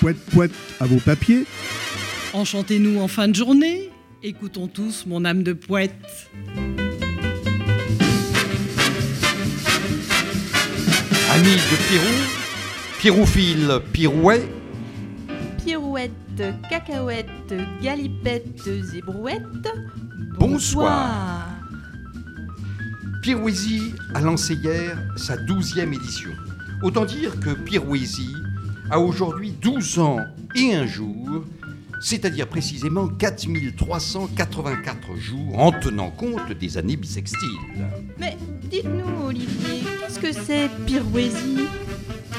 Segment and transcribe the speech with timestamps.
[0.00, 1.44] Poète, poète à vos papiers.
[2.32, 3.90] Enchantez-nous en fin de journée.
[4.22, 6.30] Écoutons tous mon âme de poète.
[11.32, 12.14] Amis de Pirou,
[12.98, 14.48] Piroufile, Pirouet,
[15.64, 16.10] Pirouette,
[16.68, 19.68] cacahuète, galipette, zébrouette.
[20.38, 21.46] Bonsoir.
[23.22, 26.30] Pirouésie a lancé hier sa douzième édition.
[26.82, 28.34] Autant dire que Pirouésie
[28.90, 30.20] a aujourd'hui 12 ans
[30.54, 31.44] et un jour,
[32.00, 37.38] c'est-à-dire précisément 4384 jours en tenant compte des années bissextiles.
[38.18, 38.36] Mais
[38.70, 41.66] dites-nous, Olivier, qu'est-ce que c'est Pirouésie?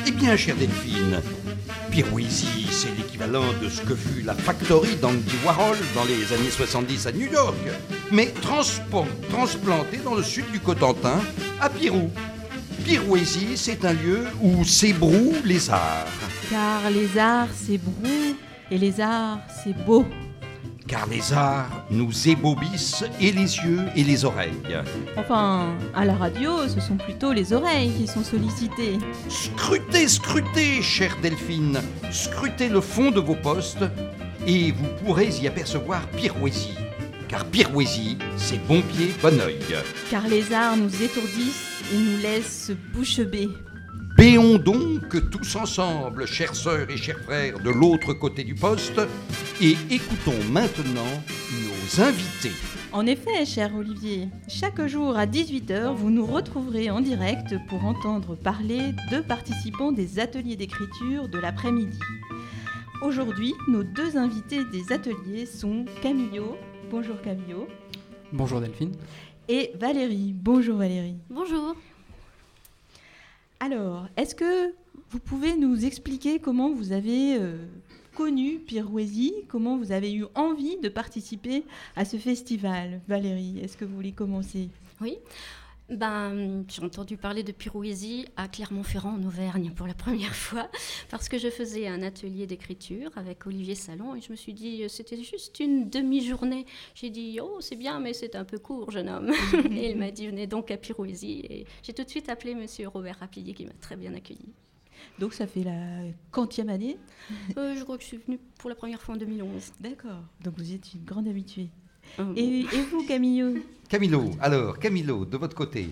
[0.08, 1.20] Eh bien, chère Delphine,
[1.92, 7.06] Pirouésie, c'est l'équivalent de ce que fut la Factory d'Andy Warhol dans les années 70
[7.06, 7.56] à New York,
[8.12, 11.20] mais transpo- transplanté dans le sud du Cotentin,
[11.62, 12.10] à Pirou.
[12.84, 16.08] Pirouésie, c'est un lieu où s'ébrouent les arts.
[16.50, 17.48] Car les arts,
[17.84, 18.36] brou,
[18.70, 20.06] et les arts, c'est beau.
[20.88, 24.78] Car les arts nous ébobissent et les yeux et les oreilles.
[25.16, 28.98] Enfin, à la radio, ce sont plutôt les oreilles qui sont sollicitées.
[29.30, 31.80] Scrutez, scrutez, chère Delphine,
[32.12, 33.86] scrutez le fond de vos postes
[34.46, 36.76] et vous pourrez y apercevoir Pirouésie.
[37.32, 39.58] Car Pirouésie, c'est bon pied, bon oeil.
[40.10, 43.48] Car les arts nous étourdissent et nous laissent bouche bée.
[44.18, 49.00] Béons donc tous ensemble, chères sœurs et chers frères de l'autre côté du poste,
[49.62, 51.24] et écoutons maintenant
[51.64, 52.52] nos invités.
[52.92, 58.36] En effet, cher Olivier, chaque jour à 18h, vous nous retrouverez en direct pour entendre
[58.36, 61.98] parler de participants des ateliers d'écriture de l'après-midi.
[63.02, 66.58] Aujourd'hui, nos deux invités des ateliers sont Camillo,
[66.92, 67.68] bonjour Camillo,
[68.34, 68.92] Bonjour Delphine.
[69.48, 71.18] et Valérie, bonjour Valérie.
[71.30, 71.76] Bonjour.
[73.60, 74.74] Alors, est-ce que
[75.10, 77.58] vous pouvez nous expliquer comment vous avez euh,
[78.16, 81.64] connu Pirouésie, comment vous avez eu envie de participer
[81.96, 83.02] à ce festival?
[83.08, 84.70] Valérie, est-ce que vous voulez commencer?
[85.02, 85.18] Oui.
[85.92, 90.70] Ben, j'ai entendu parler de Pirouésie à Clermont-Ferrand en Auvergne pour la première fois
[91.10, 94.86] parce que je faisais un atelier d'écriture avec Olivier Salon et je me suis dit
[94.86, 96.66] euh, c'était juste une demi-journée.
[96.96, 99.32] J'ai dit oh c'est bien mais c'est un peu court jeune homme
[99.70, 102.88] et il m'a dit venez donc à Pirouésie et j'ai tout de suite appelé Monsieur
[102.88, 104.54] Robert Rapillier qui m'a très bien accueilli.
[105.20, 106.98] Donc ça fait la quantième année
[107.58, 109.74] Euh, je crois que je suis venue pour la première fois en 2011.
[109.82, 111.70] D'accord, donc vous êtes une grande habituée.
[112.20, 113.54] Euh, Et, et vous Camillo
[113.90, 115.90] Camilo, alors, Camilo, de votre côté.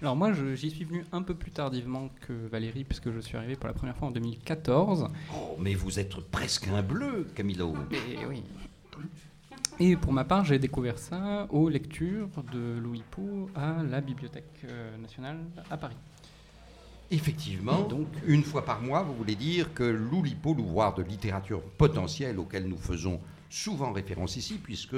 [0.00, 3.36] Alors moi, je- j'y suis venu un peu plus tardivement que Valérie, puisque je suis
[3.36, 5.08] arrivé pour la première fois en 2014.
[5.34, 7.74] Oh, mais vous êtes presque un bleu, Camilo.
[7.90, 8.42] Et oui.
[9.80, 14.60] Et pour ma part, j'ai découvert ça aux lectures de Louis Pau à la Bibliothèque
[14.68, 15.38] euh, nationale
[15.70, 15.96] à Paris.
[17.10, 22.38] Effectivement, Donc- une fois par mois, vous voulez dire que l'Oulipo, l'ouvroir de littérature potentielle
[22.38, 24.96] auquel nous faisons souvent référence ici, puisque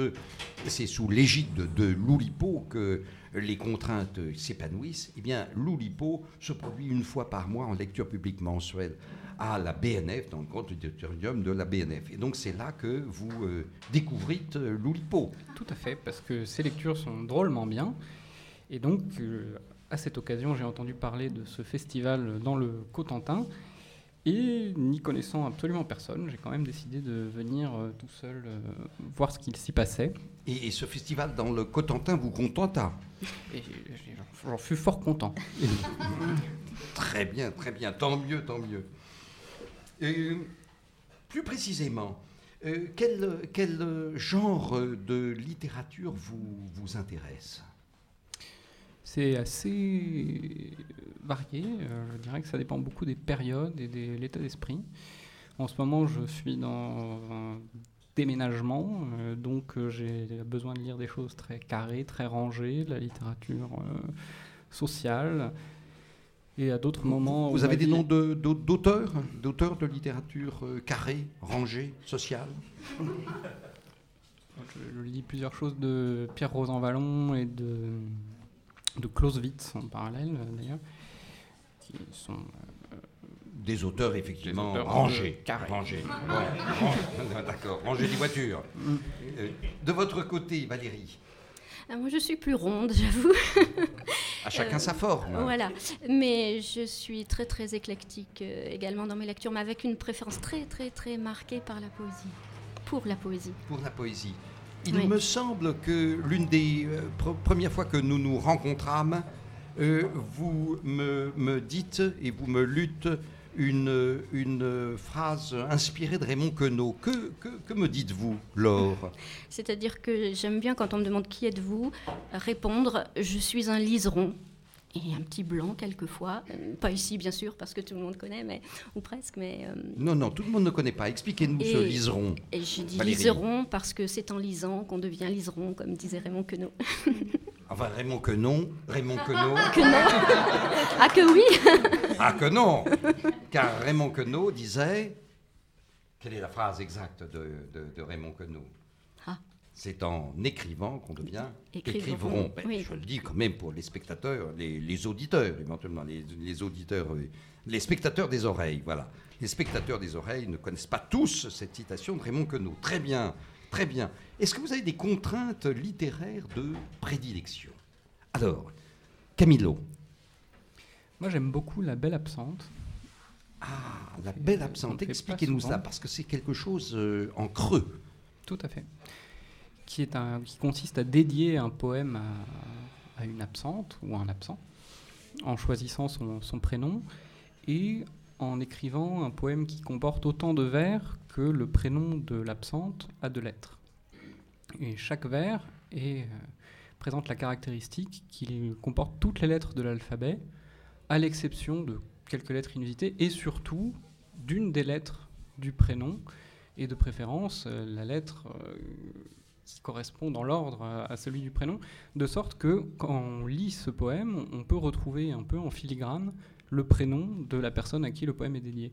[0.67, 3.03] c'est sous l'égide de, l'Oulipo que
[3.33, 8.39] les contraintes s'épanouissent, eh bien, l'Oulipo se produit une fois par mois en lecture publique
[8.39, 8.95] mensuelle
[9.39, 12.11] à la BNF, dans le compte auditorium de la BNF.
[12.11, 13.65] Et donc, c'est là que vous euh,
[13.95, 15.31] euh, l'Oulipo.
[15.55, 17.93] Tout à fait, parce que ces lectures sont drôlement bien.
[18.69, 19.57] Et donc, euh,
[19.89, 23.45] à cette occasion, j'ai entendu parler de ce festival dans le Cotentin.
[24.25, 28.59] Et n'y connaissant absolument personne, j'ai quand même décidé de venir euh, tout seul euh,
[29.17, 30.13] voir ce qu'il s'y passait.
[30.47, 32.93] Et, et ce festival dans le Cotentin vous contenta?
[34.45, 35.35] J'en- fus fort content.
[36.95, 37.91] Très bien, très bien.
[37.93, 38.85] Tant mieux, tant mieux.
[41.29, 42.19] Plus précisément,
[42.65, 47.63] euh, quel, quel, genre de littérature vous, vous intéresse?
[49.03, 50.71] C'est assez
[51.23, 51.63] varié.
[51.81, 54.79] euh, je dirais que ça dépend beaucoup des périodes et de l'état d'esprit.
[55.59, 57.59] En ce moment, je suis dans un
[58.15, 62.91] déménagement, euh, donc euh, j'ai besoin de lire des choses très carrées, très rangées, de
[62.91, 64.07] la littérature euh,
[64.71, 65.51] sociale.
[66.57, 67.49] Et à d'autres moments.
[67.49, 72.47] Vous avez des vie- noms de- d'au- d'auteurs D'auteurs de littérature carrée, rangée, sociale
[72.99, 77.97] Je, je lis plusieurs choses de Pierre Rosanvallon et de,
[78.97, 80.79] de Clausewitz en parallèle, euh, d'ailleurs,
[81.79, 82.37] qui sont
[83.53, 85.31] Des auteurs, effectivement, Des auteurs rangés.
[85.39, 85.67] de carré.
[85.69, 86.03] Rangés.
[86.29, 87.43] Ouais.
[87.45, 88.63] D'accord, rangés des voitures.
[89.37, 89.49] Euh,
[89.83, 91.17] de votre côté, Valérie,
[91.89, 93.31] moi je suis plus ronde j'avoue.
[94.45, 95.35] à chacun Euh, sa forme.
[95.43, 95.69] Voilà,
[96.09, 100.39] mais je suis très très éclectique euh, également dans mes lectures, mais avec une préférence
[100.41, 102.31] très très très marquée par la poésie,
[102.85, 103.51] pour la poésie.
[103.67, 104.33] pour la poésie.
[104.85, 105.07] Il Oui.
[105.07, 109.23] me semble que l'une des euh, pre- premières fois que nous nous rencontrâmes,
[109.79, 110.03] euh,
[110.35, 113.07] vous me, me dites et vous me luttes
[113.55, 116.95] une, une phrase inspirée de Raymond Queneau.
[117.01, 119.11] Que, que, que me dites-vous, Laure?
[119.49, 121.91] C'est-à-dire que j'aime bien quand on me demande qui êtes-vous,
[122.33, 124.33] répondre je suis un liseron.
[124.95, 128.15] Et un petit blanc quelquefois, Euh, pas ici bien sûr parce que tout le monde
[128.15, 128.61] connaît, mais
[128.95, 131.09] ou presque, mais euh, Non, non, tout le monde ne connaît pas.
[131.09, 132.35] Expliquez-nous ce liseron.
[132.51, 133.17] et j'ai dit Valérie.
[133.17, 136.71] liseron parce que c'est en lisant qu'on devient liseron, comme disait Raymond Queneau.
[137.69, 138.19] Enfin, Raymond
[138.87, 139.55] Raymond Queneau.
[139.73, 140.05] Que non
[140.99, 141.43] Ah que oui
[142.19, 142.83] Ah que non
[143.49, 145.17] Car Raymond Queneau disait...
[146.19, 148.63] Quelle est la phrase exacte de, de- de Raymond Queneau?
[149.25, 149.39] Ah.
[149.75, 151.99] C'est en écrivant qu'on devient Écrivain.
[152.13, 152.49] écrivain.
[152.55, 152.85] Ben, Oui.
[152.87, 157.07] Je le dis quand même pour les spectateurs, les, les auditeurs éventuellement, les, les auditeurs,
[157.65, 159.09] les spectateurs des oreilles, voilà.
[159.41, 162.75] Les spectateurs des oreilles ne connaissent pas tous cette citation de Raymond Queneau.
[162.81, 163.33] Très bien,
[163.71, 164.11] très bien.
[164.39, 167.71] Est-ce que vous avez des contraintes littéraires de prédilection?
[168.33, 168.71] Alors,
[169.35, 169.79] Camilo,
[171.19, 172.69] Moi, j'aime beaucoup La Belle Absente.
[173.61, 175.01] Ah, la belle absente.
[175.03, 178.01] Expliquez-nous ça, parce que c'est quelque chose euh, en creux.
[178.45, 178.83] Tout à fait.
[179.93, 180.09] Qui,
[180.59, 182.19] consiste à dédier un poème
[183.19, 184.57] à, une absente ou à un absent,
[185.43, 187.03] en choisissant son, prénom
[187.67, 188.03] et
[188.39, 193.29] en écrivant un poème qui comporte autant de vers que le prénom de l'absente a
[193.29, 193.77] de lettres.
[194.79, 195.63] Et chaque vers
[195.95, 196.23] euh,
[196.97, 200.39] présente la caractéristique qu'il comporte toutes les lettres de l'alphabet,
[201.07, 203.93] à l'exception de quelques lettres inusitées, et surtout
[204.39, 205.29] d'une des lettres
[205.59, 206.19] du prénom,
[206.77, 208.73] et de préférence euh, la lettre euh,
[209.65, 211.79] qui correspond dans l'ordre à, celui du prénom,
[212.15, 216.33] de sorte que quand on lit ce poème, on peut retrouver un peu en filigrane
[216.69, 218.91] le prénom de la personne à qui le poème est dédié.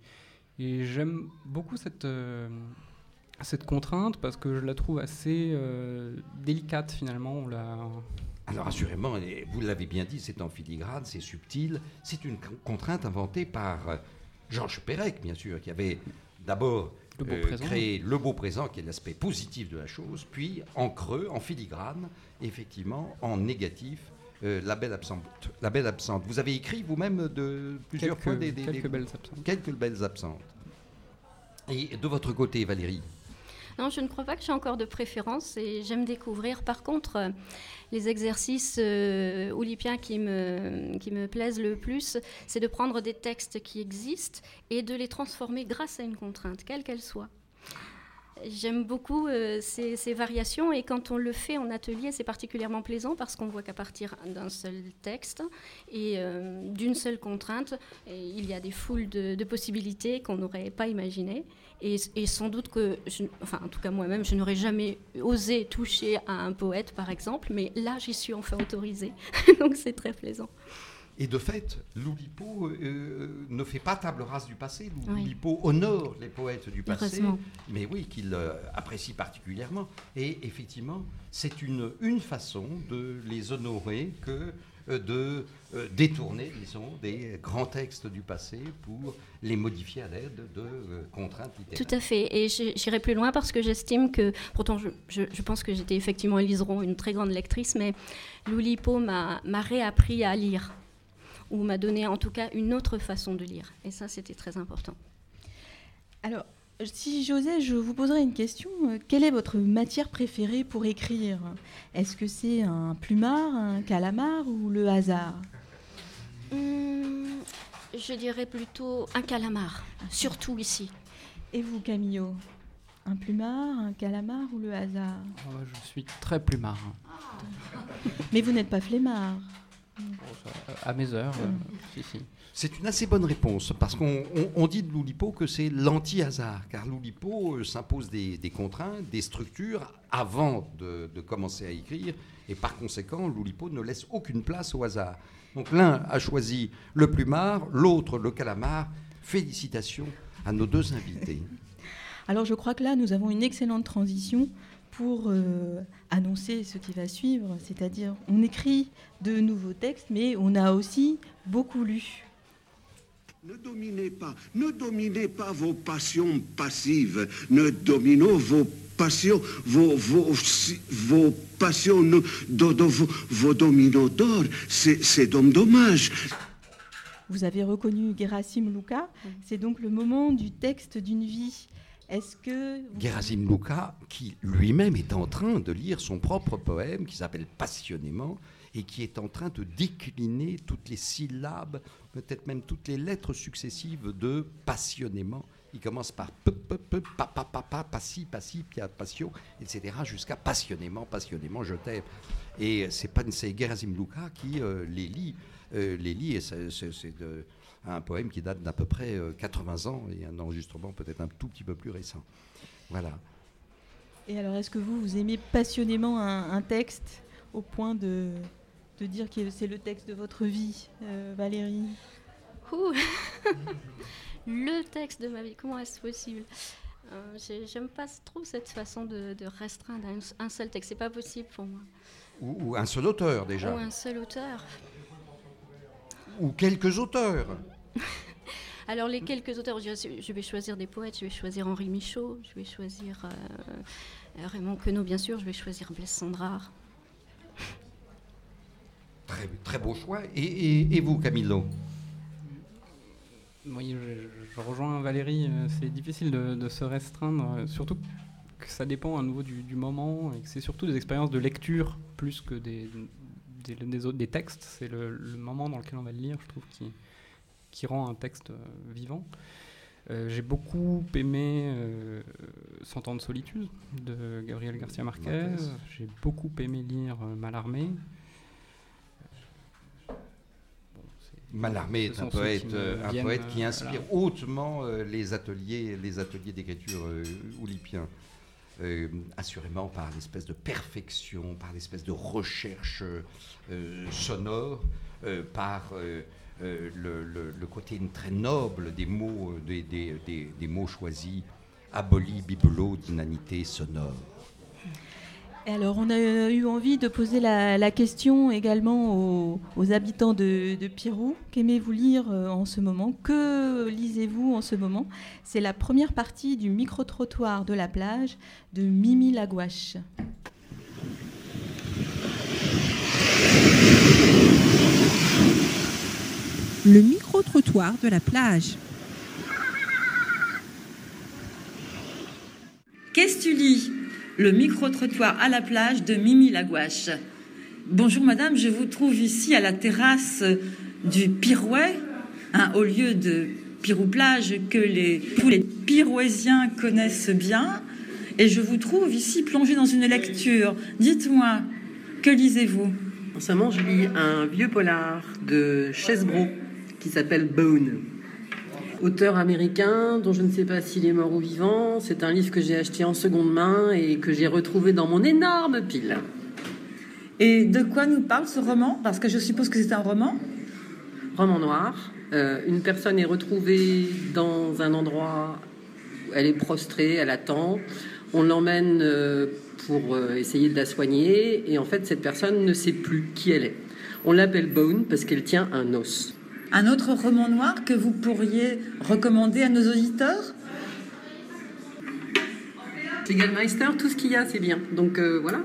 [0.58, 2.49] Et j'aime beaucoup cette, euh,
[3.40, 7.32] cette contrainte parce que je la trouve assez euh, délicate finalement.
[7.32, 7.49] On
[8.46, 9.14] Alors assurément,
[9.52, 11.81] vous l'avez bien dit, c'est en filigrane, c'est subtil.
[12.05, 13.96] C'est une con- contrainte inventée par euh,
[14.50, 15.99] Georges Perec, bien sûr, qui avait
[16.46, 17.64] d'abord Le beau euh, présent.
[17.64, 21.40] créé le beau présent, qui est l'aspect positif de la chose, puis en creux, en
[21.40, 22.08] filigrane,
[22.43, 24.00] effectivement, en négatif,
[24.43, 25.22] euh, la, belle absente,
[25.62, 26.22] la belle absente.
[26.26, 29.44] Vous avez écrit vous-même de plusieurs quelques, fois des, des- quelques des- belles absentes.
[29.44, 30.40] quelques belles absentes.
[31.69, 33.02] Et de votre côté, Valérie?
[33.80, 36.62] Non, je ne crois pas que j'ai encore de préférence et j'aime découvrir.
[36.64, 37.28] Par contre, euh,
[37.92, 43.14] les exercices euh, oulipiens qui me, qui me plaisent le plus, c'est de prendre des
[43.14, 47.30] textes qui existent et de les transformer grâce à une contrainte, quelle qu'elle soit.
[48.44, 53.16] J'aime beaucoup euh, ces, variations et quand on le fait en atelier, c'est particulièrement plaisant
[53.16, 55.42] parce qu'on voit qu'à partir d'un seul texte
[55.90, 60.86] et euh, d'une seule contrainte, il y a des foules de possibilités qu'on n'aurait pas
[60.86, 61.44] imaginées.
[61.82, 65.64] Et, et sans doute que, je- enfin en tout cas moi-même, je n'aurais jamais osé
[65.64, 69.12] toucher à un poète par exemple, mais là j'y suis enfin autorisée.
[69.60, 70.48] Donc c'est très plaisant.
[71.18, 74.90] Et de fait, Loulipo euh, ne fait pas table rase du passé.
[75.08, 75.20] Oui.
[75.20, 77.22] Loulipo honore les poètes du passé,
[77.68, 79.86] mais oui, qu'il euh, apprécie particulièrement.
[80.16, 84.52] Et effectivement, c'est une, une façon de les honorer que euh,
[84.98, 85.44] de
[85.75, 91.02] euh, détourner, disons, des grands textes du passé pour les modifier à l'aide de euh,
[91.12, 91.87] contraintes littéraires.
[91.87, 92.28] Tout à fait.
[92.37, 95.94] Et j'irai plus loin parce que j'estime que, pourtant je, je- je pense que j'étais
[95.96, 97.94] effectivement un liseron, une très grande lectrice, mais
[98.50, 100.72] Loulipo m'a m'a réappris à lire,
[101.50, 103.72] ou m'a donné en tout cas une autre façon de lire.
[103.84, 104.94] Et ça, c'était très important.
[106.22, 106.44] Alors,
[106.84, 108.70] si j'osais, je vous poserais une question.
[108.84, 111.38] Euh, Quelle est votre matière préférée pour écrire?
[111.94, 115.34] Est-ce que c'est un plumard, un calamar ou le hasard?
[116.52, 117.26] Hum,
[117.94, 120.90] je dirais plutôt un calamar, surtout ici.
[121.52, 122.34] Et vous, Camillo?
[123.06, 125.20] Un plumard, un calamar ou le hasard?
[125.49, 126.78] Oh, je suis très plumard.
[128.32, 129.37] Mais vous n'êtes pas flemmard.
[129.99, 130.04] Bon,
[130.44, 131.50] ça, à mes heures, euh,
[131.94, 132.20] si, si.
[132.52, 136.69] C'est une assez bonne réponse, parce qu'on on- on dit de Loulipo que c'est l'anti-hasard,
[136.69, 142.12] car Loulipo euh, s'impose des, contraintes, des structures avant de, de commencer à écrire,
[142.49, 145.16] et par conséquent, Loulipo ne laisse aucune place au hasard.
[145.54, 148.88] Donc l'un a choisi le plumard, l'autre le calamar.
[149.23, 150.07] Félicitations
[150.45, 151.40] à nos deux invités.
[152.28, 154.49] Alors je crois que là, nous avons une excellente transition
[154.90, 155.80] pour euh,
[156.11, 158.90] annoncer ce qui va suivre, c'est-à-dire on écrit
[159.23, 162.25] de nouveaux textes, mais on a aussi beaucoup lu.
[163.42, 168.66] Ne dominez pas, ne dominez pas vos passions passives, ne dominez vos
[168.99, 172.20] passions, vos, vos, si- vos passions, ne-
[172.50, 176.12] do- do- vos, vos dominos d'or, c'est dommage.
[177.30, 179.09] Vous avez reconnu Gerasim Luca,
[179.42, 181.66] c'est donc le moment du texte d'une vie.
[182.11, 187.06] Est-ce que vous- Gerasim Luca, qui lui-même est en train de lire son propre poème,
[187.06, 188.37] qui s'appelle Passionnément,
[188.74, 191.80] et qui est en train de décliner toutes les syllabes,
[192.12, 195.44] peut-être même toutes les lettres successives de passionnément.
[195.72, 196.76] Il commence par p, pa,
[197.26, 198.26] pa, pa, pa, passi,
[199.60, 202.02] etc., jusqu'à passionnément, passionnément, je t'aime.
[202.58, 205.34] Et c'est c'est Gerasim Luka qui euh, les lit,
[205.74, 207.14] euh, les lit, et c'est
[207.86, 211.28] un poème qui date d'à peu près euh, 80 ans et un enregistrement peut-être un
[211.38, 212.22] tout petit peu plus récent.
[212.90, 213.18] Voilà.
[214.28, 217.22] Et alors, est-ce que vous, vous aimez passionnément un texte
[217.52, 218.32] au point de,
[219.00, 221.85] de dire que c'est le texte de votre vie, euh, Valérie
[222.73, 222.92] Ouh.
[224.47, 226.45] le texte de ma vie, comment est-ce possible
[227.12, 230.90] Euh, j'ai- J'aime pas trop cette façon de, de restreindre un, un seul texte.
[230.90, 231.80] C'est pas possible pour moi.
[232.40, 233.75] Ou, ou un seul auteur déjà.
[233.75, 234.64] Ou un seul auteur.
[236.38, 237.59] Ou quelques auteurs.
[238.88, 241.19] Alors les quelques auteurs, je, je vais choisir des poètes.
[241.19, 242.38] Je vais choisir Henri Michaud.
[242.49, 245.38] Je vais choisir euh, Raymond Queneau, bien sûr.
[245.40, 246.71] Je vais choisir Blaise Sandrard.
[249.40, 250.20] Très, très beau choix.
[250.35, 251.64] Et, et- et vous, Camillo
[253.66, 257.97] Oui, je, je rejoins Valérie, euh, c'est difficile de, de se restreindre, euh, surtout
[258.59, 261.38] que ça dépend à nouveau du, du moment et que c'est surtout des expériences de
[261.38, 262.88] lecture plus que des,
[263.64, 264.62] des, des autres, des textes.
[264.62, 266.92] C'est le, le moment dans lequel on va le lire, je trouve, qui,
[267.70, 268.56] qui rend un texte euh,
[268.94, 269.25] vivant.
[270.11, 272.23] Euh, J'ai beaucoup aimé euh,
[272.82, 273.68] Cent ans de solitude
[274.02, 275.54] de Gabriel Garcia Marquez.
[275.97, 277.90] J'ai beaucoup aimé lire euh, Mallarmé.
[280.09, 285.33] Bon, c'est- Mallarmé est un poète, euh, un poète qui euh, inspire hautement euh, les
[285.33, 287.00] ateliers, les ateliers d'écriture
[287.61, 288.07] oulipiens.
[288.83, 293.02] Euh, assurément par l'espèce de perfection, par l'espèce de recherche
[293.71, 294.80] euh, sonore,
[295.25, 300.87] euh, par le, le- le côté très noble des mots, des, des- des- des mots
[300.87, 301.42] choisis,
[301.92, 304.14] aboli bibelot d'inanité sonore.
[305.72, 310.74] Alors, on a eu envie de poser la, la question également aux, aux habitants de,
[310.74, 311.36] de Pirou.
[311.52, 313.12] Qu'aimez-vous lire euh, en ce moment?
[313.22, 315.06] Que lisez-vous en ce moment?
[315.44, 318.36] C'est la première partie du micro-trottoir de la plage
[318.72, 319.96] de Mimi Lagouache.
[326.84, 328.76] Le micro-trottoir de la plage.
[333.12, 333.92] Qu'est-ce que tu lis?
[334.40, 337.11] Le micro-trottoir à la plage de Mimi Lagouache.
[337.87, 340.42] Bonjour madame, je vous trouve ici à la terrasse
[341.04, 341.94] du Pirouet,
[342.54, 343.49] un haut lieu de
[343.82, 344.78] Pirou-Plage que
[345.38, 347.82] tous les Pirouésiens connaissent bien.
[348.38, 350.75] Et je vous trouve ici plongé dans une lecture.
[350.99, 351.61] Dites-moi,
[352.23, 352.94] que lisez-vous?
[353.37, 356.49] En ce moment, je lis un vieux polar de Chesbro
[356.99, 357.99] qui s'appelle Bone.
[359.02, 362.00] Auteur américain dont je ne sais pas s'il est mort ou vivant.
[362.00, 365.25] C'est un livre que j'ai acheté en seconde main et que j'ai retrouvé dans mon
[365.25, 366.19] énorme pile.
[367.38, 369.00] Et de quoi nous parle ce roman?
[369.02, 370.37] Parce que je suppose que c'est un roman?
[371.38, 372.12] Roman noir.
[372.35, 375.59] Euh, une personne est retrouvée dans un endroit
[376.28, 377.78] où elle est prostrée, elle attend.
[378.35, 379.47] On l'emmène euh,
[379.87, 383.52] pour euh, essayer de la soigner et en fait cette personne ne sait plus qui
[383.52, 383.75] elle est.
[384.26, 386.35] On l'appelle Bone parce qu'elle tient un os.
[386.72, 390.54] Un autre roman noir que vous pourriez recommander à nos auditeurs
[393.34, 394.78] Gallmeister, tout ce qu'il y a, c'est bien.
[394.92, 395.60] Donc euh, voilà,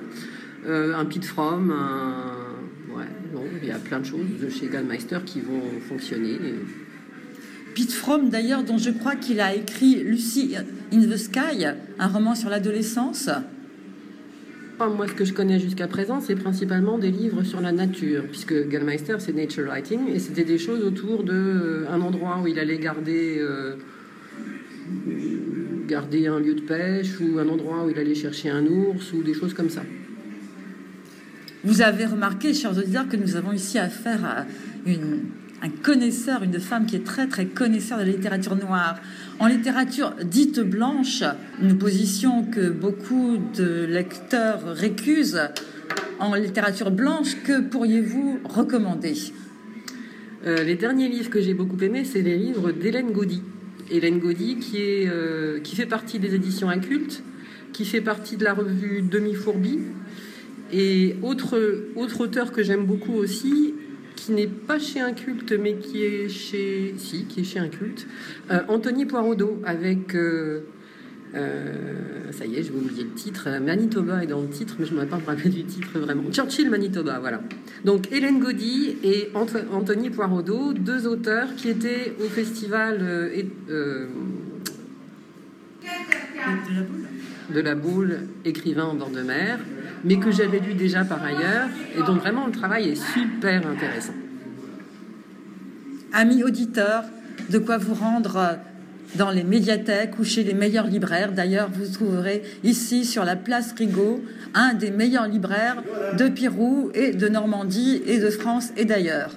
[0.68, 2.96] Euh, un Pete From, un...
[2.96, 6.40] Ouais, non, il y a plein de choses de chez Gallmeister qui vont fonctionner.
[7.76, 10.56] Pete From, d'ailleurs, dont je crois qu'il a écrit Lucy
[10.92, 11.66] in the Sky,
[12.00, 13.30] un roman sur l'adolescence.
[14.78, 18.68] Moi, ce que je connais jusqu'à présent, c'est principalement des livres sur la nature, puisque
[18.68, 22.60] Gallmeister, c'est nature writing, et c'était des choses autour de euh, un endroit où il
[22.60, 23.76] allait garder, euh,
[25.88, 29.24] garder un lieu de pêche, ou un endroit où il allait chercher un ours, ou
[29.24, 29.82] des choses comme ça.
[31.64, 34.46] Vous avez remarqué, chers auditeurs, que nous avons ici affaire à
[34.86, 35.22] une,
[35.62, 39.00] un connaisseur, une femme qui est très très connaisseur de la littérature noire.
[39.38, 41.24] En littérature dite blanche,
[41.62, 45.50] une position que beaucoup de lecteurs récusent,
[46.20, 49.14] en littérature blanche, que pourriez-vous recommander?
[50.46, 53.42] Euh, les derniers livres que j'ai beaucoup aimés, c'est les livres d'Hélène Gaudy.
[53.92, 57.22] Hélène Gaudy, qui, est, euh, qui fait partie des éditions Incultes,
[57.74, 59.80] qui fait partie de la revue Demi-Fourbi.
[60.72, 63.76] Et autre, autre auteur que j'aime beaucoup aussi,
[64.26, 66.96] qui n'est pas chez Inculte, mais qui est chez.
[66.98, 68.08] Si, qui est chez Inculte,
[68.52, 70.16] euh, Anthony Poirodeau, avec.
[70.16, 70.62] euh,
[71.36, 73.50] euh, ça y est, je vais oublier le titre.
[73.60, 76.24] Manitoba est dans le titre, mais je ne m'en pas me rappeler du titre vraiment.
[76.32, 77.42] Churchill, Manitoba, voilà.
[77.84, 83.48] Donc Hélène Gaudy et Anthony Poirodeau, deux auteurs qui étaient au festival et-
[87.54, 89.60] de la boule, écrivain en bord de mer.
[90.06, 91.68] Mais que j'avais lu déjà par ailleurs.
[91.98, 94.14] Et donc vraiment, le travail est super intéressant.
[96.14, 97.04] Amis auditeurs,
[97.50, 98.58] de quoi vous rendre
[99.16, 101.32] dans les médiathèques ou chez les meilleurs libraires.
[101.32, 105.84] D'ailleurs, vous trouverez ici sur la place Rigaud un des meilleurs libraires
[106.18, 109.32] de Pirou et de Normandie et de France et d'ailleurs.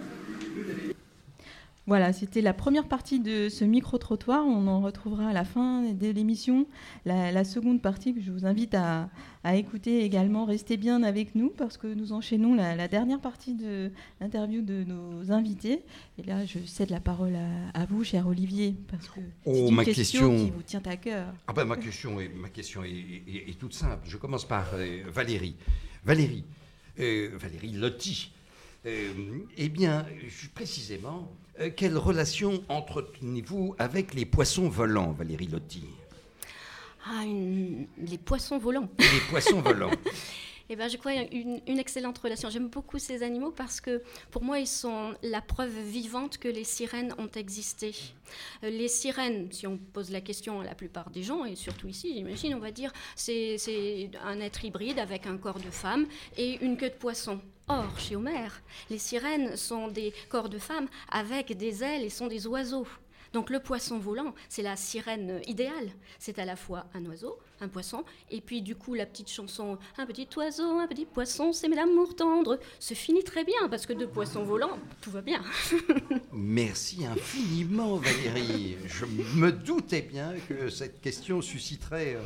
[1.89, 4.45] Voilà, c'était la première partie de ce micro-trottoir.
[4.45, 6.67] On en retrouvera à la fin de l'émission
[7.07, 9.09] la, seconde partie que je vous invite à,
[9.55, 10.45] écouter également.
[10.45, 13.91] Restez bien avec nous parce que nous enchaînons la, dernière partie de
[14.21, 15.83] l'interview de nos invités.
[16.19, 17.39] Et là, je cède la parole
[17.73, 20.97] à, vous, cher Olivier, parce que oh, c'est une ma question, qui vous tient à
[20.97, 21.33] cœur.
[21.47, 24.07] Ah ben, ma question, est, ma question est, toute simple.
[24.07, 25.57] Je commence par euh, Valérie.
[26.05, 26.45] Valérie,
[27.01, 28.31] euh, Valérie Lotti.
[28.87, 29.13] Euh,
[29.57, 30.07] eh bien,
[30.55, 35.85] précisément, euh, quelle relation entretenez-vous avec les poissons volants, Valérie Lotti
[37.07, 38.89] Ah, les poissons volants.
[38.99, 39.91] Les poissons volants.
[40.71, 42.51] Eh ben, je crois une, une excellente relation.
[42.51, 46.65] J'aime beaucoup ces animaux parce que pour moi, ils sont la preuve vivante que les
[46.65, 47.95] sirènes ont existé.
[48.63, 51.89] Euh, les sirènes, si on pose la question à la plupart des gens, et surtout
[51.89, 53.57] ici, j'imagine, on va dire, c'est
[54.23, 56.07] un être hybride avec un corps de femme
[56.37, 57.41] et une queue de poisson.
[57.69, 62.27] Or, chez Homère, les sirènes sont des corps de femmes avec des ailes et sont
[62.27, 62.87] des oiseaux.
[63.33, 65.91] Donc le poisson volant, c'est la sirène idéale.
[66.19, 69.79] C'est à la fois un oiseau, un poisson, et puis du coup la petite chanson
[69.97, 73.87] Un petit oiseau, un petit poisson, c'est mes l'amour tendre, se finit très bien, parce
[73.87, 75.43] que de poissons volants, tout va bien.
[76.33, 78.77] Merci infiniment Valérie.
[78.87, 79.05] Je
[79.37, 82.17] me doutais bien que cette question susciterait...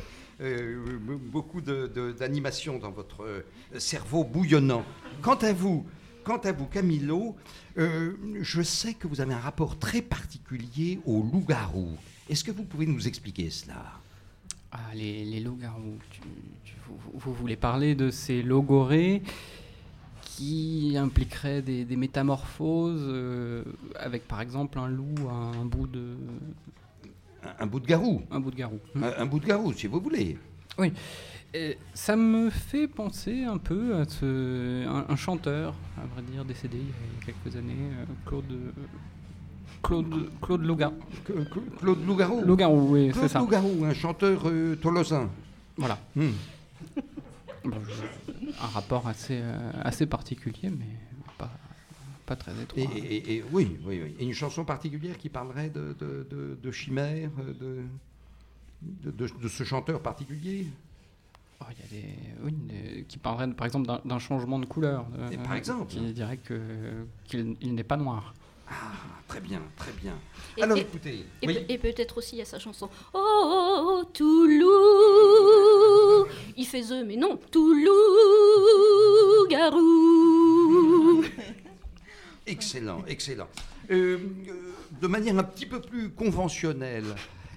[0.41, 0.97] Euh,
[1.31, 3.45] beaucoup d'animation dans votre euh,
[3.77, 4.83] cerveau bouillonnant.
[5.21, 5.85] Quant à vous,
[6.23, 7.35] quant à vous, Camilo,
[7.77, 11.97] euh, je sais que vous avez un rapport très particulier aux loups-garous.
[12.29, 14.02] Est-ce que vous pouvez nous expliquer cela?
[14.73, 15.97] Ah, Les, loups-garous,
[17.13, 19.23] vous, voulez parler de ces logorées
[20.21, 23.63] qui impliqueraient des, métamorphoses euh,
[23.95, 26.15] avec par exemple un loup à un bout de...
[27.59, 28.79] Un, bout de garou Un bout de garou.
[28.95, 30.37] un bout de garou, si vous voulez.
[30.77, 30.91] Oui
[31.93, 36.85] ça me fait penser un peu à ce, un, chanteur, à vrai dire, décédé il
[36.85, 38.45] y a quelques années, euh, Claude.
[39.81, 40.93] Claude, Claude Louga.
[41.79, 43.39] Claude Lougarou Lougarou, oui, c'est ça.
[43.39, 45.29] Claude Lougarou, un chanteur euh, tolosin.
[45.77, 45.97] Voilà.
[46.15, 46.31] Hmm.
[47.65, 50.97] un rapport assez, euh, assez particulier, mais
[51.37, 51.49] pas,
[52.25, 52.83] pas très étroit.
[52.83, 54.15] Et, oui, oui, oui.
[54.19, 60.01] Et une chanson particulière qui parlerait de, de, de, de chimère, de, de, ce chanteur
[60.01, 60.67] particulier?
[61.61, 65.05] Oh, il y a des, oui, qui parleraient par exemple d'un changement de couleur.
[65.31, 66.39] Et par exemple Qui dirait
[67.25, 68.33] qu'il n'est pas noir.
[68.73, 68.91] Ah,
[69.27, 70.17] très bien, très bien.
[70.57, 71.25] Et, Alors écoutez.
[71.41, 74.67] Et, peut-être aussi il y a sa chanson Oh, Toulouse
[76.57, 77.87] Il fait mais non, Toulouse,
[79.49, 81.23] Garou
[82.45, 83.47] Excellent, excellent.
[83.89, 87.15] Euh, euh, de manière un petit peu plus conventionnelle,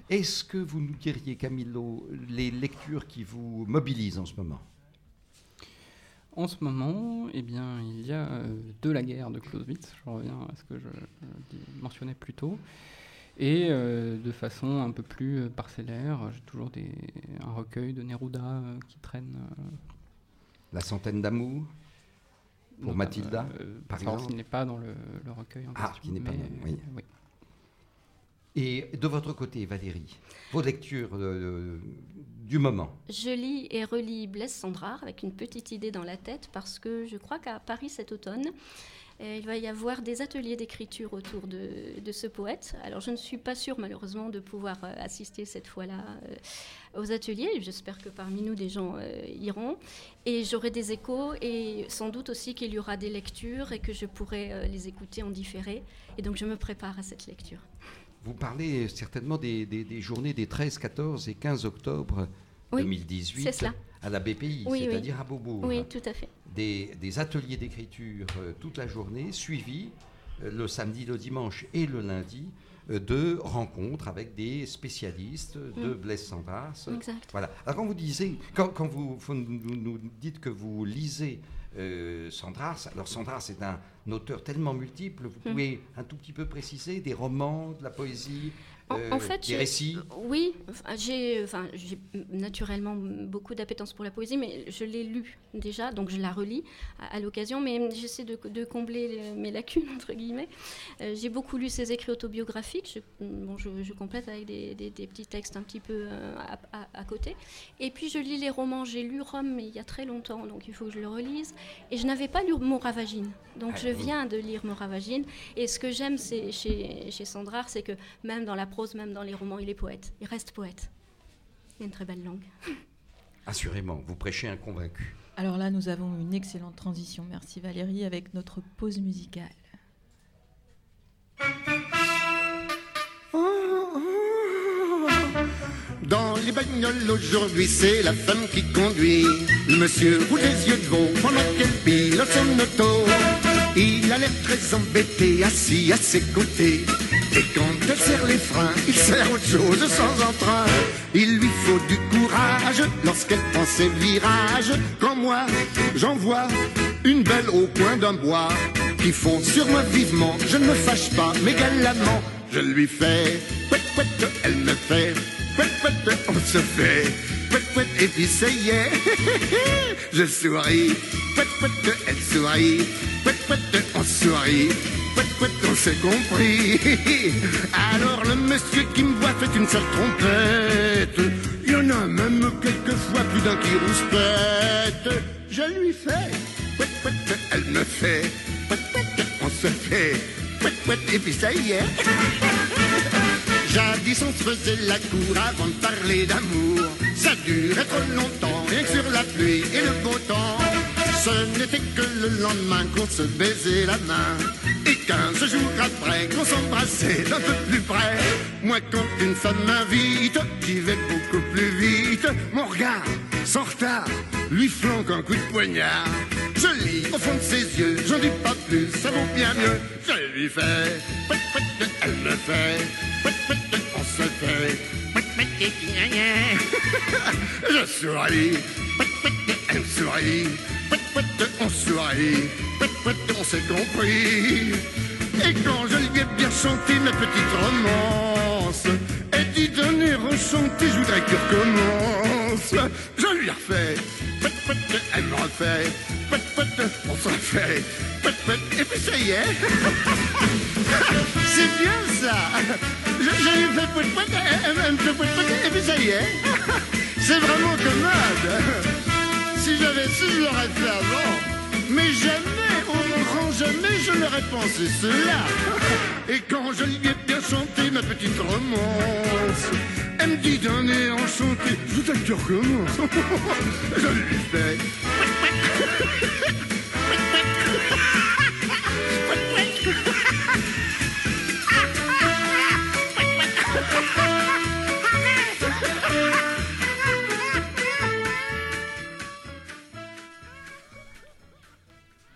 [0.09, 4.61] est-ce que vous nous diriez, Camilo, les lectures qui vous mobilisent en ce moment?
[6.37, 10.09] En ce moment, eh bien, il y a euh, De la guerre de Clausewitz, je
[10.09, 10.87] reviens à ce que je,
[11.81, 12.59] mentionnais plus tôt,
[13.39, 16.91] et euh, de façon un peu plus euh, parcellaire, j'ai toujours des,
[17.43, 19.35] un recueil de Neruda qui traîne.
[20.73, 21.63] La centaine d'amour
[22.83, 23.47] pour Mathilda,
[23.87, 24.27] par exemple.
[24.27, 24.93] Qui n'est pas dans le,
[25.35, 26.77] recueil en Ah, qui n'est pas dans, oui.
[26.95, 27.03] oui.
[28.57, 30.17] Et de votre côté, Valérie,
[30.51, 31.77] vos lectures euh,
[32.41, 36.49] du moment Je lis et relis Blaise Sandrard avec une petite idée dans la tête
[36.51, 38.47] parce que je crois qu'à Paris cet automne,
[39.21, 42.75] euh, il va y avoir des ateliers d'écriture autour de, ce poète.
[42.83, 46.03] Alors je ne suis pas sûre malheureusement de pouvoir euh, assister cette fois-là
[46.97, 47.61] aux ateliers.
[47.61, 48.95] J'espère que parmi nous des gens
[49.39, 49.77] iront.
[50.25, 53.93] Et j'aurai des échos et sans doute aussi qu'il y aura des lectures et que
[53.93, 55.83] je pourrai les écouter en différé.
[56.17, 57.59] Et donc je me prépare à cette lecture.
[58.23, 62.27] Vous parlez certainement des, journées des 13, 14 et 15 octobre
[62.71, 63.65] 2018
[64.01, 65.63] à la BPI, c'est-à-dire à Beaubourg.
[65.63, 66.29] Oui, tout à fait.
[66.55, 69.89] Des, ateliers d'écriture euh, toute la journée, suivis
[70.43, 72.45] euh, le samedi, le dimanche et le lundi
[72.89, 75.93] de rencontres avec des spécialistes de mm.
[75.93, 76.89] Blaise Sandras.
[76.93, 77.29] Exact.
[77.31, 77.49] Voilà.
[77.65, 81.41] Alors quand vous disiez, quand, vous, nous, dites que vous lisez
[82.31, 83.79] Sandras, alors Sandras est un
[84.11, 85.51] auteur tellement multiple, vous hmm.
[85.51, 88.51] pouvez un tout petit peu préciser des romans, de la poésie,
[88.89, 91.67] en, euh, fait, des récits oui, enfin, j'ai enfin,
[92.29, 96.63] naturellement beaucoup d'appétence pour la poésie, mais je l'ai lu déjà, donc je la relis
[96.99, 100.47] à, à l'occasion, mais j'essaie de, de combler mes lacunes, entre guillemets.
[101.01, 104.89] Euh, j'ai beaucoup lu ses écrits autobiographiques, je, bon, je, je complète avec des, des-
[104.89, 107.35] des petits textes un petit peu euh, à, à- à côté.
[107.79, 110.45] Et puis je lis les romans, j'ai lu Rome, mais il y a très longtemps,
[110.45, 111.53] donc il faut que je le relise.
[111.91, 113.95] Et je n'avais pas lu Moravagine, donc Ah, je oui.
[113.97, 115.25] viens de lire Moravagine.
[115.55, 119.23] Et ce que j'aime chez, chez Sandrard, c'est que même dans la prose, même dans
[119.23, 120.13] les romans, il est poète.
[120.21, 120.91] Il reste poète.
[121.79, 122.43] Il a une très belle langue.
[123.47, 125.15] Assurément, vous prêchez un convaincu.
[125.35, 127.25] Alors là, nous avons une excellente transition.
[127.27, 129.49] Merci Valérie avec notre pause musicale.
[136.03, 139.23] Dans les bagnoles aujourd'hui, c'est la femme qui conduit.
[139.67, 143.05] Le monsieur roule les yeux de veau pendant qu'elle pilote son auto.
[143.75, 146.85] Il a l'air très embêté, assis à ses côtés.
[147.37, 150.65] Et quand elle serre les freins, il sert autre chose sans entrain.
[151.13, 154.73] Il lui faut du courage lorsqu'elle prend ses virages.
[154.99, 155.45] Quand moi,
[155.95, 156.47] j'en vois
[157.05, 158.47] une belle au coin d'un bois
[158.97, 160.35] qui fond sur moi vivement.
[160.47, 163.39] Je ne me fâche pas, mais galamment, je lui fais.
[163.69, 164.07] Pouet,
[164.43, 165.13] elle me fait.
[165.55, 167.03] Pouet, on se fait.
[167.51, 168.91] Pouet, et puis ça y est.
[170.11, 170.95] je souris.
[171.35, 172.83] Pouet, pouet, elle sourit.
[173.23, 174.69] Pouet, pouet, on sourit.
[175.69, 176.79] On s'est compris.
[177.73, 181.19] Alors le monsieur qui me voit fait une sale trompette.
[181.65, 185.23] Il y en a même quelquefois plus d'un qui rouspète.
[185.49, 186.31] Je lui fais.
[186.77, 188.29] Pouet, pouet, elle me fait.
[188.67, 190.13] Pouet, pouet, on se fait.
[190.59, 191.83] Pouet, pouet, et puis ça y est.
[193.73, 196.81] Jadis on se faisait la cour avant de parler d'amour.
[197.15, 200.57] Ça durait trop longtemps, rien que sur la pluie et le beau temps.
[201.23, 204.37] Ce n'était que le lendemain qu'on se baisait la main.
[204.87, 208.17] Et quinze jours après qu'on s'embrassait d'un peu plus près.
[208.63, 212.27] Moi quand une femme m'invite, j'y vais beaucoup plus vite.
[212.53, 213.03] Mon regard,
[213.43, 214.05] sans retard,
[214.49, 216.07] lui flanque un coup de poignard.
[216.55, 219.79] Je lis au fond de ses yeux, j'en dis pas plus, ça vaut bien mieux.
[220.07, 221.01] Je lui fais,
[222.01, 222.77] elle me fait,
[223.95, 224.77] on se fait.
[227.69, 228.57] Je souris,
[229.69, 230.47] elle sourit,
[231.61, 231.69] on
[233.03, 234.73] pouet, on s'est compris.
[235.45, 238.83] Et quand je lui ai bien chanté ma petite romance,
[239.31, 239.69] elle dit
[240.01, 242.73] air enchanté, je voudrais que tu recommences.
[243.17, 243.95] Je lui pouet,
[244.65, 245.91] pouet, elle me refait,
[247.09, 247.83] on se refait,
[248.79, 249.35] et puis ça y est.
[251.55, 252.35] C'est bien ça.
[253.19, 253.87] Je, lui fais
[254.65, 256.29] elle, me fait et puis ça y est.
[257.19, 259.06] C'est vraiment commode.
[259.67, 261.33] Si j'avais su, je l'aurais fait avant.
[261.89, 265.39] Mais jamais, au grand jamais, je n'aurais pensé cela.
[266.29, 269.63] Et quand je lui ai bien chanté ma petite romance,
[270.19, 272.27] elle me dit d'un air enchanté, je voudrais que
[273.97, 274.77] je lui fais.